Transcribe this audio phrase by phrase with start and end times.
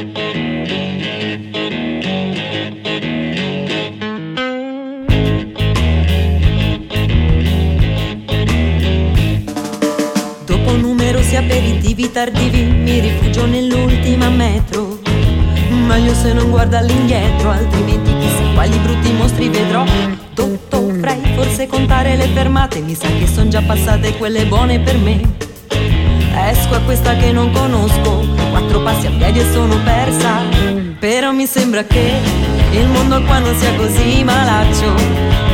[0.00, 0.08] Dopo
[10.72, 15.00] numerosi aperitivi tardivi mi rifugio nell'ultima metro.
[15.68, 19.84] Meglio se non guarda all'indietro, altrimenti chissà quali brutti mostri vedrò.
[20.32, 25.20] Dovrei forse contare le fermate, mi sa che son già passate quelle buone per me.
[26.48, 30.42] Esco a questa che non conosco, quattro passi a piedi e sono persa.
[30.98, 32.14] Però mi sembra che
[32.72, 34.94] il mondo qua non sia così malaccio.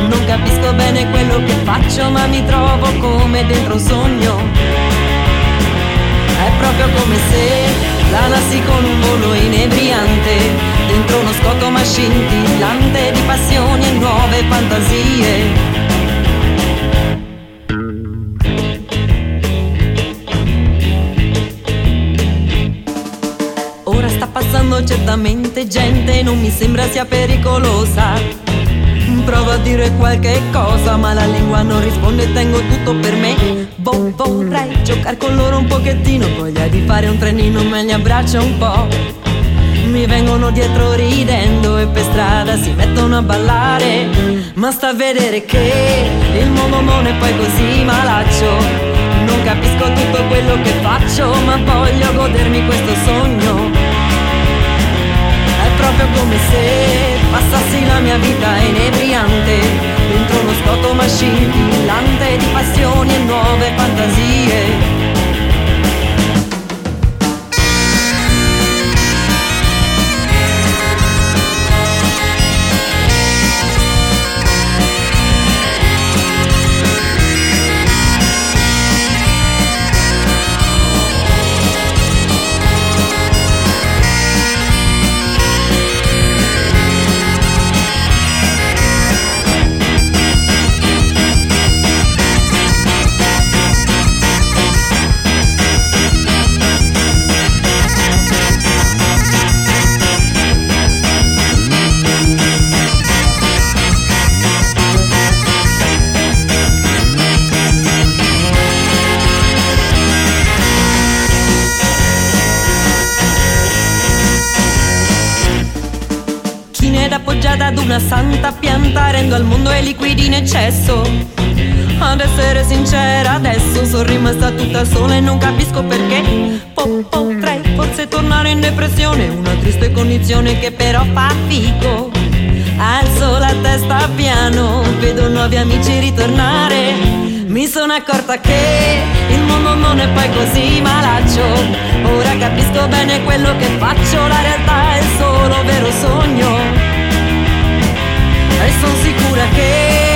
[0.07, 4.37] Non capisco bene quello che faccio, ma mi trovo come dentro un sogno.
[6.37, 13.21] È proprio come se planassi con un volo inebriante Dentro uno scotto ma scintillante di
[13.21, 15.86] passioni e nuove fantasie
[24.87, 28.13] certamente gente, non mi sembra sia pericolosa.
[29.25, 33.67] Provo a dire qualche cosa ma la lingua non risponde tengo tutto per me.
[33.75, 38.41] Boh, vorrei giocare con loro un pochettino Voglia di fare un trenino me li abbraccia
[38.41, 38.87] un po'
[39.91, 44.07] Mi vengono dietro ridendo e per strada si mettono a ballare.
[44.53, 46.09] Ma sta a vedere che
[46.39, 48.95] il non è poi così malaccio.
[49.25, 53.26] Non capisco tutto quello che faccio ma voglio godermi questo sogno
[117.09, 121.01] ad una santa pianta rendo al mondo i liquidi in eccesso.
[121.99, 126.21] Ad essere sincera adesso sono rimasta tutta sola e non capisco perché.
[126.73, 132.11] Po- Potrei forse tornare in depressione Una triste condizione che però fa figo
[132.77, 136.93] Alzo la testa piano Vedo nuovi amici ritornare.
[137.47, 141.41] Mi sono accorta che il mondo non è poi così malaccio.
[142.03, 146.86] Ora capisco bene quello che faccio La realtà è solo vero sogno
[148.67, 150.06] e sono sicura che